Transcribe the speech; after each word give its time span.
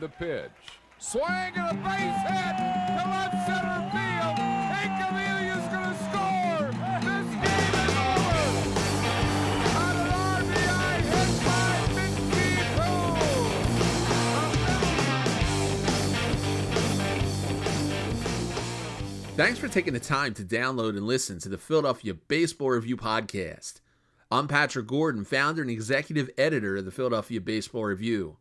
the 0.00 0.08
pitch. 0.08 0.50
Swing 0.98 1.22
and 1.24 1.56
a 1.56 1.74
base 1.74 2.22
hit 2.24 2.56
to 2.56 3.04
left 3.10 3.36
center 3.46 3.90
field. 3.92 4.36
Going 5.70 5.84
to 5.84 5.98
score. 6.08 6.72
This 7.04 7.28
game 7.36 7.74
is 7.74 7.92
over. 8.00 8.40
On 9.76 9.94
an 9.96 10.08
RBI 10.46 10.94
hit 11.04 11.30
by 11.44 11.68
Mickey 11.94 12.50
Thanks 19.36 19.58
for 19.58 19.68
taking 19.68 19.92
the 19.92 20.00
time 20.00 20.32
to 20.34 20.42
download 20.42 20.96
and 20.96 21.06
listen 21.06 21.38
to 21.40 21.50
the 21.50 21.58
Philadelphia 21.58 22.14
Baseball 22.14 22.70
Review 22.70 22.96
podcast. 22.96 23.80
I'm 24.30 24.48
Patrick 24.48 24.86
Gordon, 24.86 25.24
founder 25.26 25.60
and 25.60 25.70
executive 25.70 26.30
editor 26.38 26.78
of 26.78 26.86
the 26.86 26.90
Philadelphia 26.90 27.40
Baseball 27.40 27.84
Review. 27.84 28.38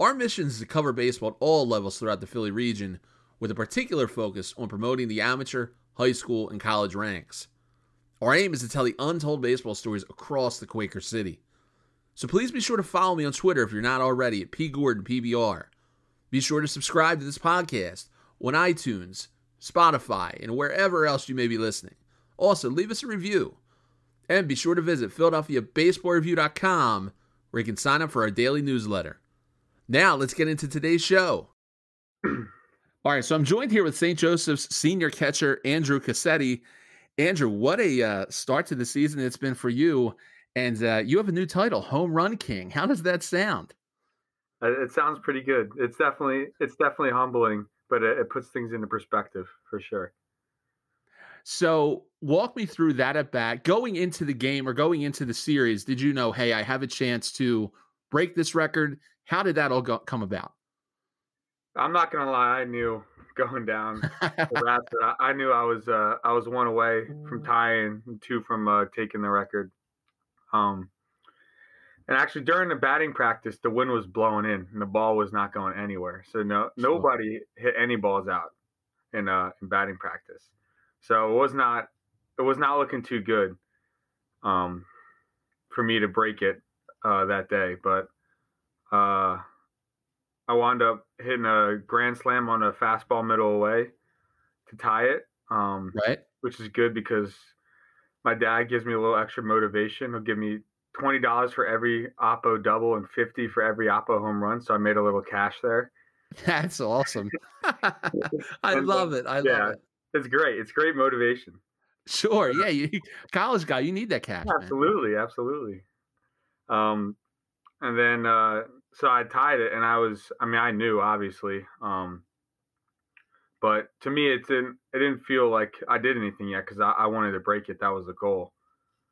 Our 0.00 0.14
mission 0.14 0.46
is 0.46 0.58
to 0.60 0.66
cover 0.66 0.94
baseball 0.94 1.28
at 1.28 1.36
all 1.40 1.68
levels 1.68 1.98
throughout 1.98 2.22
the 2.22 2.26
Philly 2.26 2.50
region, 2.50 3.00
with 3.38 3.50
a 3.50 3.54
particular 3.54 4.08
focus 4.08 4.54
on 4.56 4.66
promoting 4.66 5.08
the 5.08 5.20
amateur, 5.20 5.72
high 5.98 6.12
school, 6.12 6.48
and 6.48 6.58
college 6.58 6.94
ranks. 6.94 7.48
Our 8.22 8.34
aim 8.34 8.54
is 8.54 8.60
to 8.60 8.68
tell 8.70 8.84
the 8.84 8.94
untold 8.98 9.42
baseball 9.42 9.74
stories 9.74 10.04
across 10.04 10.58
the 10.58 10.66
Quaker 10.66 11.02
City. 11.02 11.42
So 12.14 12.26
please 12.26 12.50
be 12.50 12.60
sure 12.60 12.78
to 12.78 12.82
follow 12.82 13.14
me 13.14 13.26
on 13.26 13.32
Twitter 13.32 13.62
if 13.62 13.72
you're 13.72 13.82
not 13.82 14.00
already 14.00 14.40
at 14.40 14.52
pgordonpbr. 14.52 15.64
Be 16.30 16.40
sure 16.40 16.62
to 16.62 16.68
subscribe 16.68 17.18
to 17.18 17.26
this 17.26 17.36
podcast 17.36 18.08
on 18.42 18.54
iTunes, 18.54 19.28
Spotify, 19.60 20.42
and 20.42 20.56
wherever 20.56 21.04
else 21.04 21.28
you 21.28 21.34
may 21.34 21.46
be 21.46 21.58
listening. 21.58 21.96
Also, 22.38 22.70
leave 22.70 22.90
us 22.90 23.02
a 23.02 23.06
review. 23.06 23.58
And 24.30 24.48
be 24.48 24.54
sure 24.54 24.74
to 24.74 24.80
visit 24.80 25.14
PhiladelphiaBaseballReview.com 25.14 27.12
where 27.50 27.60
you 27.60 27.66
can 27.66 27.76
sign 27.76 28.00
up 28.00 28.10
for 28.10 28.22
our 28.22 28.30
daily 28.30 28.62
newsletter. 28.62 29.20
Now, 29.90 30.14
let's 30.14 30.34
get 30.34 30.46
into 30.46 30.68
today's 30.68 31.02
show. 31.02 31.48
All 32.24 32.36
right, 33.04 33.24
so 33.24 33.34
I'm 33.34 33.42
joined 33.42 33.72
here 33.72 33.82
with 33.82 33.96
St. 33.96 34.16
Joseph's 34.16 34.72
senior 34.72 35.10
catcher, 35.10 35.60
Andrew 35.64 35.98
Cassetti. 35.98 36.60
Andrew, 37.18 37.48
what 37.48 37.80
a 37.80 38.00
uh, 38.00 38.26
start 38.28 38.66
to 38.66 38.76
the 38.76 38.86
season 38.86 39.18
it's 39.18 39.36
been 39.36 39.56
for 39.56 39.68
you. 39.68 40.14
And 40.54 40.80
uh, 40.84 40.98
you 41.04 41.16
have 41.16 41.28
a 41.28 41.32
new 41.32 41.44
title, 41.44 41.80
Home 41.80 42.12
Run 42.12 42.36
King. 42.36 42.70
How 42.70 42.86
does 42.86 43.02
that 43.02 43.24
sound? 43.24 43.74
Uh, 44.62 44.80
It 44.80 44.92
sounds 44.92 45.18
pretty 45.24 45.40
good. 45.40 45.72
It's 45.76 45.96
definitely 45.96 46.46
it's 46.60 46.76
definitely 46.76 47.10
humbling, 47.10 47.66
but 47.88 48.04
it, 48.04 48.16
it 48.16 48.30
puts 48.30 48.50
things 48.50 48.72
into 48.72 48.86
perspective 48.86 49.48
for 49.68 49.80
sure. 49.80 50.12
So, 51.42 52.04
walk 52.20 52.54
me 52.54 52.64
through 52.64 52.92
that 52.94 53.16
at 53.16 53.32
bat. 53.32 53.64
Going 53.64 53.96
into 53.96 54.24
the 54.24 54.34
game 54.34 54.68
or 54.68 54.72
going 54.72 55.02
into 55.02 55.24
the 55.24 55.34
series, 55.34 55.84
did 55.84 56.00
you 56.00 56.12
know, 56.12 56.30
hey, 56.30 56.52
I 56.52 56.62
have 56.62 56.84
a 56.84 56.86
chance 56.86 57.32
to 57.32 57.72
break 58.12 58.36
this 58.36 58.54
record? 58.54 59.00
How 59.30 59.44
did 59.44 59.54
that 59.54 59.70
all 59.70 59.80
go- 59.80 60.00
come 60.00 60.22
about? 60.22 60.54
I'm 61.76 61.92
not 61.92 62.10
gonna 62.10 62.32
lie, 62.32 62.62
I 62.62 62.64
knew 62.64 63.04
going 63.36 63.64
down 63.64 64.00
the 64.20 64.46
Raptor, 64.52 65.14
I, 65.20 65.28
I 65.28 65.32
knew 65.34 65.52
I 65.52 65.62
was 65.62 65.88
uh, 65.88 66.16
I 66.24 66.32
was 66.32 66.48
one 66.48 66.66
away 66.66 67.06
from 67.28 67.44
tying, 67.44 68.02
and 68.08 68.20
two 68.20 68.42
from 68.42 68.66
uh, 68.66 68.86
taking 68.92 69.22
the 69.22 69.30
record. 69.30 69.70
Um, 70.52 70.90
and 72.08 72.18
actually 72.18 72.40
during 72.40 72.70
the 72.70 72.74
batting 72.74 73.12
practice, 73.12 73.58
the 73.62 73.70
wind 73.70 73.92
was 73.92 74.04
blowing 74.04 74.46
in 74.46 74.66
and 74.72 74.82
the 74.82 74.86
ball 74.86 75.16
was 75.16 75.32
not 75.32 75.54
going 75.54 75.78
anywhere. 75.78 76.24
So 76.32 76.42
no 76.42 76.70
nobody 76.76 77.38
hit 77.56 77.74
any 77.78 77.94
balls 77.94 78.26
out 78.26 78.52
in 79.12 79.28
uh 79.28 79.50
in 79.62 79.68
batting 79.68 79.96
practice. 79.96 80.42
So 81.02 81.30
it 81.30 81.38
was 81.38 81.54
not 81.54 81.88
it 82.36 82.42
was 82.42 82.58
not 82.58 82.78
looking 82.78 83.04
too 83.04 83.20
good 83.20 83.56
um 84.42 84.84
for 85.68 85.84
me 85.84 86.00
to 86.00 86.08
break 86.08 86.42
it 86.42 86.60
uh 87.04 87.26
that 87.26 87.48
day, 87.48 87.76
but 87.80 88.08
uh 88.92 89.38
I 90.48 90.52
wound 90.54 90.82
up 90.82 91.06
hitting 91.20 91.44
a 91.44 91.76
grand 91.86 92.18
slam 92.18 92.48
on 92.48 92.62
a 92.62 92.72
fastball 92.72 93.24
middle 93.26 93.50
away 93.54 93.90
to 94.68 94.76
tie 94.76 95.04
it. 95.04 95.22
Um 95.50 95.92
right? 96.06 96.18
which 96.42 96.58
is 96.60 96.68
good 96.68 96.94
because 96.94 97.34
my 98.24 98.34
dad 98.34 98.64
gives 98.68 98.84
me 98.84 98.92
a 98.94 99.00
little 99.00 99.16
extra 99.16 99.42
motivation. 99.42 100.12
He'll 100.12 100.20
give 100.20 100.38
me 100.38 100.60
twenty 100.98 101.18
dollars 101.20 101.52
for 101.52 101.66
every 101.66 102.08
Oppo 102.20 102.62
double 102.62 102.96
and 102.96 103.08
fifty 103.10 103.46
for 103.48 103.62
every 103.62 103.86
Oppo 103.86 104.18
home 104.20 104.42
run. 104.42 104.60
So 104.60 104.74
I 104.74 104.78
made 104.78 104.96
a 104.96 105.02
little 105.02 105.22
cash 105.22 105.56
there. 105.62 105.92
That's 106.46 106.80
awesome. 106.80 107.28
I 107.64 107.92
And, 108.62 108.86
love 108.86 109.12
it. 109.12 109.26
I 109.26 109.40
love 109.40 109.72
it. 109.72 109.80
It's 110.14 110.28
great. 110.28 110.58
It's 110.58 110.72
great 110.72 110.94
motivation. 110.96 111.54
Sure. 112.06 112.50
Yeah. 112.52 112.68
You, 112.68 112.88
college 113.32 113.66
guy, 113.66 113.80
you 113.80 113.92
need 113.92 114.08
that 114.10 114.22
cash. 114.22 114.46
man. 114.46 114.54
Absolutely, 114.62 115.16
absolutely. 115.16 115.82
Um, 116.68 117.16
and 117.80 117.98
then 117.98 118.26
uh, 118.26 118.62
so 118.92 119.08
I 119.08 119.22
tied 119.24 119.60
it, 119.60 119.72
and 119.72 119.84
I 119.84 119.98
was. 119.98 120.32
I 120.40 120.46
mean, 120.46 120.60
I 120.60 120.70
knew 120.70 121.00
obviously. 121.00 121.64
Um, 121.82 122.24
but 123.60 123.88
to 124.00 124.10
me, 124.10 124.32
it 124.32 124.46
didn't. 124.46 124.78
It 124.92 124.98
didn't 124.98 125.24
feel 125.24 125.48
like 125.50 125.74
I 125.88 125.98
did 125.98 126.16
anything 126.16 126.48
yet 126.48 126.64
because 126.66 126.80
I, 126.80 126.92
I 126.92 127.06
wanted 127.06 127.32
to 127.32 127.40
break 127.40 127.68
it. 127.68 127.78
That 127.80 127.88
was 127.88 128.06
the 128.06 128.14
goal. 128.14 128.52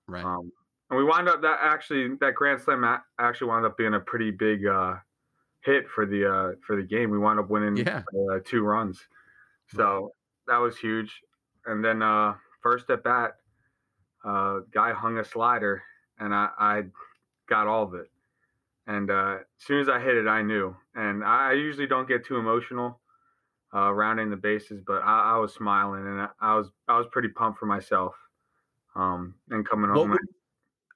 Right. 0.06 0.24
Um, 0.24 0.50
and 0.90 0.98
we 0.98 1.04
wound 1.04 1.28
up 1.28 1.42
that 1.42 1.58
actually 1.62 2.16
that 2.20 2.34
grand 2.34 2.62
slam 2.62 2.82
actually 3.18 3.48
wound 3.48 3.66
up 3.66 3.76
being 3.76 3.94
a 3.94 4.00
pretty 4.00 4.30
big 4.30 4.66
uh, 4.66 4.94
hit 5.64 5.88
for 5.88 6.06
the 6.06 6.26
uh, 6.30 6.52
for 6.66 6.76
the 6.76 6.82
game. 6.82 7.10
We 7.10 7.18
wound 7.18 7.38
up 7.38 7.50
winning 7.50 7.76
Yeah. 7.76 8.02
uh, 8.32 8.38
two 8.44 8.62
runs, 8.62 9.06
so 9.66 10.12
that 10.46 10.56
was 10.58 10.78
huge. 10.78 11.20
And 11.66 11.84
then 11.84 12.02
uh, 12.02 12.34
first 12.62 12.88
at 12.88 13.04
bat, 13.04 13.32
uh, 14.24 14.60
guy 14.72 14.94
hung 14.94 15.18
a 15.18 15.24
slider, 15.24 15.82
and 16.18 16.34
I, 16.34 16.48
I 16.58 16.82
got 17.50 17.66
all 17.66 17.82
of 17.82 17.92
it. 17.94 18.10
And 18.88 19.10
uh, 19.10 19.36
as 19.40 19.64
soon 19.64 19.80
as 19.80 19.88
I 19.90 20.00
hit 20.00 20.16
it, 20.16 20.26
I 20.26 20.40
knew. 20.40 20.74
And 20.94 21.22
I, 21.22 21.52
usually 21.52 21.86
don't 21.86 22.08
get 22.08 22.24
too 22.24 22.36
emotional 22.36 23.00
uh, 23.74 23.92
rounding 23.92 24.30
the 24.30 24.36
bases, 24.36 24.80
but 24.84 25.02
I, 25.04 25.34
I 25.34 25.38
was 25.38 25.52
smiling, 25.52 26.06
and 26.06 26.22
I, 26.22 26.28
I 26.40 26.56
was 26.56 26.70
I 26.88 26.96
was 26.96 27.06
pretty 27.12 27.28
pumped 27.28 27.58
for 27.58 27.66
myself. 27.66 28.14
Um, 28.96 29.34
and 29.50 29.68
coming 29.68 29.90
What, 29.90 30.08
home, 30.08 30.18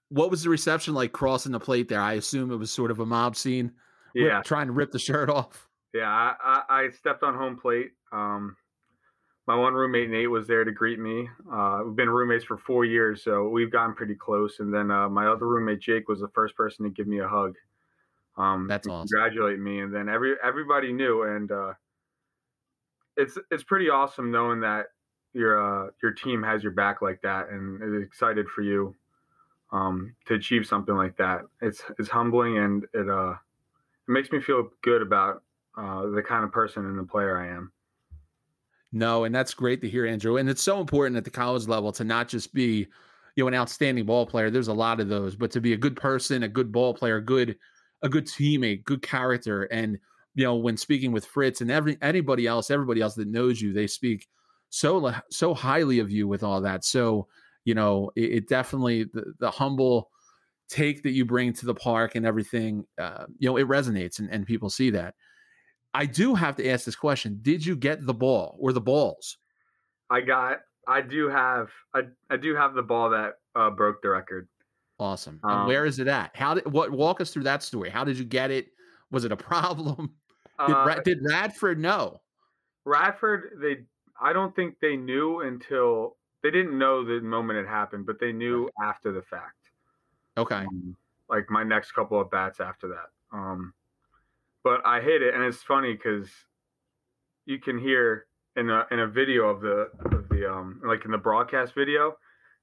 what 0.09 0.31
was 0.31 0.43
the 0.43 0.49
reception 0.49 0.95
like 0.95 1.13
crossing 1.13 1.53
the 1.53 1.61
plate 1.61 1.89
there? 1.89 2.01
I 2.01 2.15
assume 2.15 2.51
it 2.51 2.57
was 2.57 2.73
sort 2.73 2.91
of 2.91 3.01
a 3.01 3.07
mob 3.07 3.37
scene. 3.37 3.73
rip- 4.15 4.27
yeah, 4.27 4.43
trying 4.43 4.69
to 4.69 4.73
rip 4.73 4.91
the 4.91 4.99
shirt 4.99 5.29
off. 5.29 5.69
Yeah, 5.93 6.09
I, 6.09 6.35
I, 6.43 6.83
I 6.85 6.91
stepped 6.91 7.23
on 7.23 7.35
home 7.35 7.59
plate. 7.59 7.91
Um, 8.11 8.57
my 9.47 9.55
one 9.55 9.75
roommate 9.75 10.09
Nate 10.09 10.31
was 10.31 10.47
there 10.47 10.65
to 10.65 10.73
greet 10.73 10.99
me. 10.99 11.29
Uh, 11.53 11.83
we've 11.85 11.97
been 11.97 12.09
roommates 12.09 12.45
for 12.45 12.57
four 12.57 12.87
years, 12.87 13.23
so 13.23 13.49
we've 13.49 13.71
gotten 13.71 13.95
pretty 13.95 14.15
close. 14.15 14.61
And 14.61 14.73
then 14.73 14.91
uh, 14.91 15.11
my 15.11 15.27
other 15.27 15.47
roommate 15.47 15.81
Jake 15.81 16.09
was 16.09 16.21
the 16.21 16.29
first 16.29 16.57
person 16.57 16.85
to 16.85 16.91
give 16.91 17.07
me 17.07 17.19
a 17.19 17.29
hug. 17.29 17.55
Um, 18.37 18.67
That's 18.69 18.87
awesome. 18.89 19.09
Congratulate 19.09 19.59
me, 19.59 19.81
and 19.81 19.95
then 19.95 20.09
every 20.09 20.35
everybody 20.43 20.93
knew, 20.93 21.23
and 21.23 21.51
uh, 21.53 21.73
it's 23.17 23.39
it's 23.51 23.63
pretty 23.63 23.91
awesome 23.91 24.31
knowing 24.31 24.61
that 24.61 24.87
your 25.33 25.61
uh, 25.61 25.91
your 26.03 26.13
team 26.13 26.43
has 26.43 26.63
your 26.63 26.73
back 26.73 27.03
like 27.03 27.21
that 27.23 27.49
and 27.51 27.83
is 27.83 28.03
excited 28.03 28.49
for 28.49 28.63
you 28.63 28.95
um, 29.73 30.15
to 30.27 30.35
achieve 30.35 30.67
something 30.67 30.97
like 30.97 31.17
that. 31.17 31.43
It's 31.61 31.83
it's 31.99 32.09
humbling 32.09 32.59
and 32.59 32.85
it 32.95 33.09
uh 33.09 33.33
it 33.33 34.11
makes 34.11 34.31
me 34.33 34.41
feel 34.41 34.69
good 34.83 35.03
about 35.03 35.43
uh, 35.79 36.07
the 36.07 36.23
kind 36.23 36.45
of 36.45 36.53
person 36.53 36.85
and 36.87 36.99
the 36.99 37.05
player 37.05 37.39
I 37.39 37.49
am. 37.49 37.73
No, 38.93 39.25
and 39.25 39.35
that's 39.35 39.55
great 39.55 39.81
to 39.81 39.89
hear, 39.89 40.07
Andrew. 40.07 40.37
And 40.37 40.51
it's 40.51 40.63
so 40.63 40.81
important 40.81 41.17
at 41.17 41.25
the 41.25 41.31
college 41.31 41.67
level 41.67 41.93
to 41.93 42.05
not 42.05 42.29
just 42.29 42.53
be, 42.53 42.87
you 43.37 43.45
know, 43.45 43.49
an 43.49 43.55
outstanding 43.55 44.05
ball 44.05 44.27
player. 44.27 44.51
There's 44.51 44.69
a 44.69 44.75
lot 44.75 45.01
of 45.01 45.09
those, 45.09 45.35
but 45.35 45.51
to 45.53 45.61
be 45.61 45.73
a 45.73 45.77
good 45.79 45.97
person, 45.97 46.43
a 46.43 46.49
good 46.49 46.71
ball 46.71 46.93
player, 46.93 47.21
good, 47.21 47.57
a 48.03 48.09
good 48.09 48.27
teammate, 48.27 48.85
good 48.85 49.03
character. 49.03 49.65
And 49.65 49.99
you 50.35 50.45
know, 50.45 50.57
when 50.57 50.77
speaking 50.77 51.13
with 51.13 51.27
Fritz 51.27 51.61
and 51.61 51.71
every 51.71 51.99
anybody 52.01 52.47
else, 52.47 52.71
everybody 52.71 53.01
else 53.01 53.15
that 53.15 53.29
knows 53.29 53.61
you, 53.61 53.73
they 53.73 53.87
speak 53.87 54.29
so 54.71 55.13
so 55.31 55.55
highly 55.55 55.99
of 55.99 56.11
you 56.11 56.27
with 56.27 56.43
all 56.43 56.61
that. 56.63 56.85
So 56.85 57.29
you 57.65 57.75
know, 57.75 58.11
it, 58.17 58.33
it 58.33 58.49
definitely 58.49 59.05
the, 59.05 59.35
the 59.39 59.51
humble 59.51 60.11
take 60.69 61.03
that 61.03 61.11
you 61.11 61.25
bring 61.25 61.53
to 61.53 61.67
the 61.67 61.75
park 61.75 62.15
and 62.15 62.27
everything, 62.27 62.87
uh, 62.99 63.27
you 63.39 63.49
know, 63.49 63.57
it 63.57 63.69
resonates 63.69 64.19
and, 64.19 64.31
and 64.31 64.47
people 64.47 64.71
see 64.71 64.91
that. 64.91 65.15
I 65.95 66.07
do 66.07 66.35
have 66.35 66.57
to 66.57 66.69
ask 66.69 66.87
this 66.87 66.97
question. 66.97 67.39
Did 67.43 67.65
you 67.65 67.77
get 67.77 68.07
the 68.07 68.15
ball 68.15 68.57
or 68.59 68.73
the 68.73 68.81
balls? 68.81 69.37
I 70.11 70.23
got 70.23 70.61
I 70.89 71.01
do 71.03 71.29
have 71.29 71.69
I, 71.95 72.03
I 72.31 72.37
do 72.37 72.57
have 72.57 72.75
the 72.75 72.83
ball 72.83 73.11
that 73.11 73.35
uh, 73.55 73.71
broke 73.71 74.03
the 74.03 74.09
record. 74.09 74.49
Awesome. 75.03 75.41
And 75.43 75.53
Um, 75.53 75.67
where 75.67 75.85
is 75.85 75.99
it 75.99 76.07
at? 76.07 76.37
How 76.37 76.55
did 76.55 76.73
what 76.73 76.93
walk 76.93 77.21
us 77.21 77.33
through 77.33 77.43
that 77.43 77.65
story? 77.65 77.91
How 77.91 78.05
did 78.05 78.17
you 78.17 78.25
get 78.25 78.53
it? 78.53 78.69
Was 79.11 79.25
it 79.25 79.33
a 79.33 79.37
problem? 79.53 80.15
Did, 80.67 80.77
Uh, 80.77 81.01
did 81.01 81.19
Radford 81.23 81.79
know? 81.81 82.21
Radford, 82.85 83.59
they 83.61 83.85
I 84.21 84.33
don't 84.33 84.55
think 84.55 84.79
they 84.79 84.97
knew 84.97 85.41
until 85.41 86.17
they 86.43 86.53
didn't 86.53 86.79
know 86.79 87.05
the 87.05 87.21
moment 87.21 87.59
it 87.59 87.67
happened, 87.67 88.07
but 88.07 88.21
they 88.21 88.33
knew 88.33 88.71
after 88.81 89.11
the 89.11 89.23
fact. 89.23 89.71
Okay. 90.37 90.65
Um, 90.67 90.97
like 91.29 91.51
my 91.51 91.65
next 91.65 91.93
couple 91.93 92.21
of 92.21 92.31
bats 92.31 92.61
after 92.61 92.87
that. 92.89 93.11
Um, 93.37 93.75
but 94.63 94.87
I 94.87 95.01
hit 95.01 95.23
it, 95.23 95.35
and 95.35 95.43
it's 95.43 95.63
funny 95.65 95.95
because 95.95 96.31
you 97.45 97.59
can 97.59 97.77
hear 97.77 98.27
in 98.55 98.71
a 98.71 98.87
in 98.93 99.01
a 99.01 99.09
video 99.09 99.49
of 99.49 99.63
the 99.63 99.91
of 100.05 100.29
the 100.29 100.49
um 100.49 100.81
like 100.85 101.05
in 101.05 101.11
the 101.11 101.19
broadcast 101.19 101.75
video, 101.75 102.17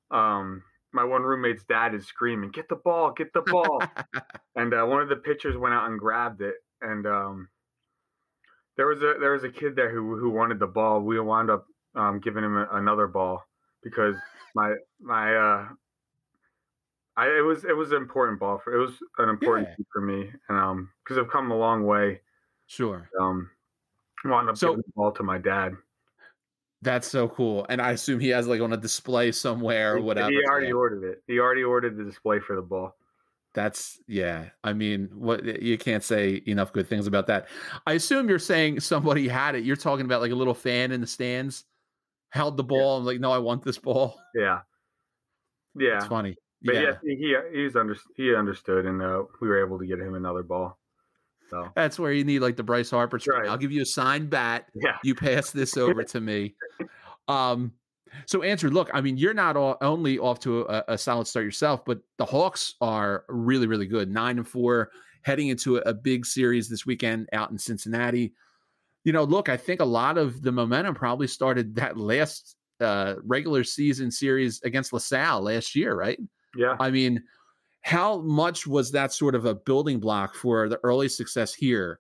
um, 0.10 0.64
my 0.92 1.04
one 1.04 1.22
roommate's 1.24 1.64
dad 1.64 1.94
is 1.94 2.06
screaming, 2.08 2.50
"Get 2.52 2.68
the 2.70 2.76
ball! 2.78 3.12
Get 3.12 3.32
the 3.34 3.42
ball!" 3.42 3.82
and 4.56 4.74
uh, 4.74 4.86
one 4.86 5.02
of 5.02 5.10
the 5.10 5.16
pitchers 5.18 5.58
went 5.58 5.74
out 5.74 5.90
and 5.90 6.00
grabbed 6.00 6.42
it, 6.42 6.56
and 6.82 7.06
um, 7.06 7.50
there 8.78 8.88
was 8.88 9.00
a 9.02 9.16
there 9.20 9.32
was 9.34 9.44
a 9.44 9.50
kid 9.50 9.76
there 9.76 9.90
who 9.92 10.18
who 10.18 10.30
wanted 10.30 10.60
the 10.60 10.68
ball. 10.68 11.02
We 11.02 11.20
wound 11.20 11.50
up 11.50 11.66
um, 11.96 12.20
giving 12.20 12.44
him 12.44 12.58
a, 12.58 12.68
another 12.74 13.08
ball 13.08 13.44
because 13.84 14.16
my 14.56 14.76
my 15.00 15.36
uh 15.36 15.68
I 17.18 17.28
it 17.38 17.42
was 17.42 17.66
it 17.66 17.76
was 17.76 17.92
an 17.92 17.98
important 17.98 18.40
ball 18.40 18.60
for 18.64 18.74
it 18.74 18.80
was 18.80 18.94
an 19.18 19.30
important 19.30 19.68
Yeah. 19.78 19.84
for 19.92 20.02
me 20.02 20.32
and 20.48 20.58
um 20.58 20.90
because 21.04 21.18
I've 21.18 21.30
come 21.30 21.52
a 21.52 21.58
long 21.58 21.86
way 21.86 22.22
Sure. 22.68 23.10
um 23.20 23.50
wound 24.26 24.50
up 24.50 24.58
So- 24.58 24.70
giving 24.70 24.84
the 24.88 24.94
ball 24.96 25.12
to 25.14 25.24
my 25.24 25.38
dad. 25.38 25.74
That's 26.82 27.08
so 27.08 27.28
cool. 27.28 27.66
And 27.70 27.82
I 27.82 27.92
assume 27.92 28.20
he 28.20 28.30
has 28.30 28.48
like 28.48 28.62
on 28.62 28.74
a 28.74 28.78
display 28.78 29.32
somewhere 29.32 29.98
or 29.98 30.02
whatever. 30.02 30.32
He 30.32 30.38
already 30.50 30.68
Yeah. 30.68 30.74
ordered 30.74 31.04
it. 31.04 31.24
He 31.28 31.40
already 31.40 31.64
ordered 31.64 31.98
the 31.98 32.06
display 32.06 32.40
for 32.40 32.56
the 32.56 32.62
ball. 32.62 32.96
That's 33.54 34.00
yeah. 34.08 34.50
I 34.64 34.74
mean, 34.74 35.10
what 35.14 35.44
you 35.62 35.78
can't 35.78 36.04
say 36.04 36.42
enough 36.46 36.72
good 36.72 36.88
things 36.88 37.08
about 37.08 37.28
that. 37.28 37.48
I 37.86 37.94
assume 37.94 38.30
you're 38.30 38.40
saying 38.40 38.80
somebody 38.80 39.28
had 39.28 39.56
it. 39.56 39.64
You're 39.64 39.76
talking 39.76 40.06
about 40.06 40.22
like 40.22 40.32
a 40.32 40.36
little 40.36 40.54
fan 40.54 40.92
in 40.92 41.02
the 41.02 41.08
stands 41.08 41.66
held 42.32 42.58
the 42.58 42.64
ball 42.64 42.98
and 42.98 43.06
like, 43.06 43.20
no, 43.20 43.32
I 43.32 43.40
want 43.40 43.64
this 43.64 43.78
ball. 43.78 44.20
Yeah, 44.36 44.62
yeah. 45.76 45.98
It's 45.98 46.06
funny. 46.06 46.38
But 46.62 46.76
yeah. 46.76 46.82
yeah, 46.82 46.94
he 47.04 47.16
he, 47.16 47.36
he 47.54 47.80
under, 47.80 47.98
he 48.16 48.36
understood, 48.36 48.86
and 48.86 49.02
uh, 49.02 49.24
we 49.42 49.48
were 49.48 49.66
able 49.66 49.80
to 49.80 49.86
get 49.86 50.00
him 50.00 50.14
another 50.16 50.44
ball. 50.44 50.79
So 51.50 51.70
That's 51.76 51.98
where 51.98 52.12
you 52.12 52.24
need 52.24 52.40
like 52.40 52.56
the 52.56 52.64
Bryce 52.64 52.90
Harper. 52.92 53.20
right. 53.28 53.50
I'll 53.50 53.58
give 53.58 53.72
you 53.72 53.82
a 53.82 53.86
signed 53.86 54.30
bat. 54.30 54.68
yeah, 54.76 54.98
You 55.04 55.16
pass 55.16 55.52
this 55.52 55.78
over 55.78 56.04
to 56.04 56.22
me. 56.22 56.56
Um, 57.28 57.74
so 58.26 58.42
Andrew, 58.44 58.70
look, 58.70 58.90
I 58.94 59.02
mean, 59.02 59.18
you're 59.18 59.34
not 59.34 59.56
all, 59.56 59.78
only 59.82 60.18
off 60.20 60.40
to 60.42 60.62
a, 60.62 60.84
a 60.90 60.98
solid 60.98 61.28
start 61.28 61.46
yourself, 61.46 61.86
but 61.86 62.00
the 62.18 62.26
Hawks 62.26 62.76
are 62.82 63.24
really, 63.30 63.68
really 63.68 63.88
good. 63.88 64.10
Nine 64.10 64.38
and 64.38 64.48
four, 64.48 64.92
heading 65.22 65.50
into 65.50 65.78
a, 65.78 65.82
a 65.82 65.94
big 65.94 66.26
series 66.26 66.70
this 66.70 66.86
weekend 66.86 67.30
out 67.34 67.52
in 67.52 67.58
Cincinnati. 67.58 68.34
You 69.04 69.14
know, 69.14 69.24
look, 69.24 69.48
I 69.50 69.58
think 69.58 69.80
a 69.80 69.86
lot 69.86 70.18
of 70.18 70.42
the 70.42 70.52
momentum 70.52 70.96
probably 70.96 71.28
started 71.28 71.76
that 71.76 71.98
last 71.98 72.56
uh, 72.80 73.16
regular 73.24 73.64
season 73.64 74.12
series 74.12 74.62
against 74.64 74.94
LaSalle 74.94 75.42
last 75.42 75.76
year, 75.76 75.96
right? 75.96 76.20
yeah. 76.56 76.76
I 76.80 76.90
mean, 76.90 77.24
how 77.82 78.20
much 78.22 78.68
was 78.68 78.92
that 78.92 79.14
sort 79.14 79.36
of 79.36 79.46
a 79.46 79.56
building 79.56 80.00
block 80.00 80.36
for 80.36 80.70
the 80.70 80.80
early 80.84 81.10
success 81.10 81.54
here? 81.54 82.00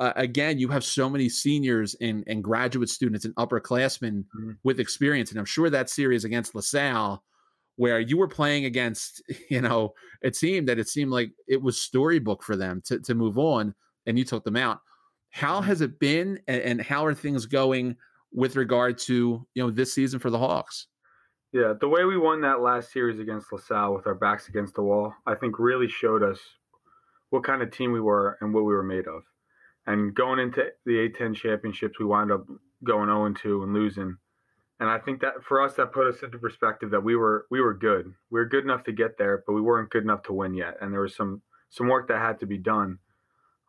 Uh, 0.00 0.12
again, 0.16 0.58
you 0.58 0.68
have 0.68 0.84
so 0.84 1.08
many 1.10 1.28
seniors 1.28 1.94
and, 2.00 2.24
and 2.26 2.42
graduate 2.44 2.88
students 2.88 3.24
and 3.24 3.34
upperclassmen 3.34 4.24
Mhm. 4.36 4.58
with 4.64 4.80
experience. 4.80 5.30
And 5.30 5.38
I'm 5.38 5.44
sure 5.44 5.70
that 5.70 5.90
series 5.90 6.24
against 6.24 6.54
LaSalle, 6.54 7.22
where 7.76 8.00
you 8.00 8.16
were 8.16 8.28
playing 8.28 8.64
against, 8.64 9.22
you 9.50 9.60
know, 9.60 9.94
it 10.22 10.36
seemed 10.36 10.68
that 10.68 10.78
it 10.78 10.88
seemed 10.88 11.10
like 11.10 11.32
it 11.48 11.62
was 11.62 11.80
storybook 11.80 12.42
for 12.42 12.56
them 12.56 12.80
to, 12.86 13.00
to 13.00 13.14
move 13.14 13.38
on 13.38 13.74
and 14.06 14.18
you 14.18 14.24
took 14.24 14.44
them 14.44 14.56
out. 14.56 14.80
How 15.30 15.60
Mhm. 15.60 15.64
has 15.64 15.80
it 15.80 15.98
been 15.98 16.40
and, 16.48 16.62
and 16.62 16.80
how 16.82 17.04
are 17.04 17.14
things 17.14 17.46
going 17.46 17.96
with 18.32 18.56
regard 18.56 18.98
to, 18.98 19.46
you 19.54 19.62
know, 19.62 19.70
this 19.70 19.92
season 19.92 20.20
for 20.20 20.30
the 20.30 20.38
Hawks? 20.38 20.86
Yeah, 21.52 21.72
the 21.80 21.88
way 21.88 22.04
we 22.04 22.18
won 22.18 22.42
that 22.42 22.60
last 22.60 22.92
series 22.92 23.18
against 23.18 23.50
LaSalle 23.52 23.94
with 23.94 24.06
our 24.06 24.14
backs 24.14 24.48
against 24.48 24.74
the 24.74 24.82
wall, 24.82 25.14
I 25.26 25.34
think 25.34 25.58
really 25.58 25.88
showed 25.88 26.22
us 26.22 26.38
what 27.30 27.44
kind 27.44 27.62
of 27.62 27.70
team 27.70 27.92
we 27.92 28.00
were 28.00 28.36
and 28.40 28.52
what 28.52 28.64
we 28.64 28.74
were 28.74 28.82
made 28.82 29.06
of. 29.06 29.22
And 29.86 30.14
going 30.14 30.38
into 30.38 30.66
the 30.84 31.08
A10 31.08 31.34
championships, 31.34 31.98
we 31.98 32.04
wound 32.04 32.30
up 32.30 32.44
going 32.84 33.08
0 33.08 33.32
2 33.32 33.62
and 33.62 33.72
losing. 33.72 34.18
And 34.78 34.90
I 34.90 34.98
think 34.98 35.22
that 35.22 35.42
for 35.42 35.62
us, 35.62 35.74
that 35.74 35.92
put 35.92 36.06
us 36.06 36.22
into 36.22 36.38
perspective 36.38 36.90
that 36.90 37.02
we 37.02 37.16
were 37.16 37.46
we 37.50 37.62
were 37.62 37.74
good. 37.74 38.12
We 38.30 38.38
were 38.38 38.46
good 38.46 38.64
enough 38.64 38.84
to 38.84 38.92
get 38.92 39.16
there, 39.16 39.42
but 39.46 39.54
we 39.54 39.62
weren't 39.62 39.90
good 39.90 40.04
enough 40.04 40.22
to 40.24 40.34
win 40.34 40.54
yet. 40.54 40.76
And 40.80 40.92
there 40.92 41.00
was 41.00 41.16
some 41.16 41.40
some 41.70 41.88
work 41.88 42.08
that 42.08 42.20
had 42.20 42.40
to 42.40 42.46
be 42.46 42.58
done. 42.58 42.98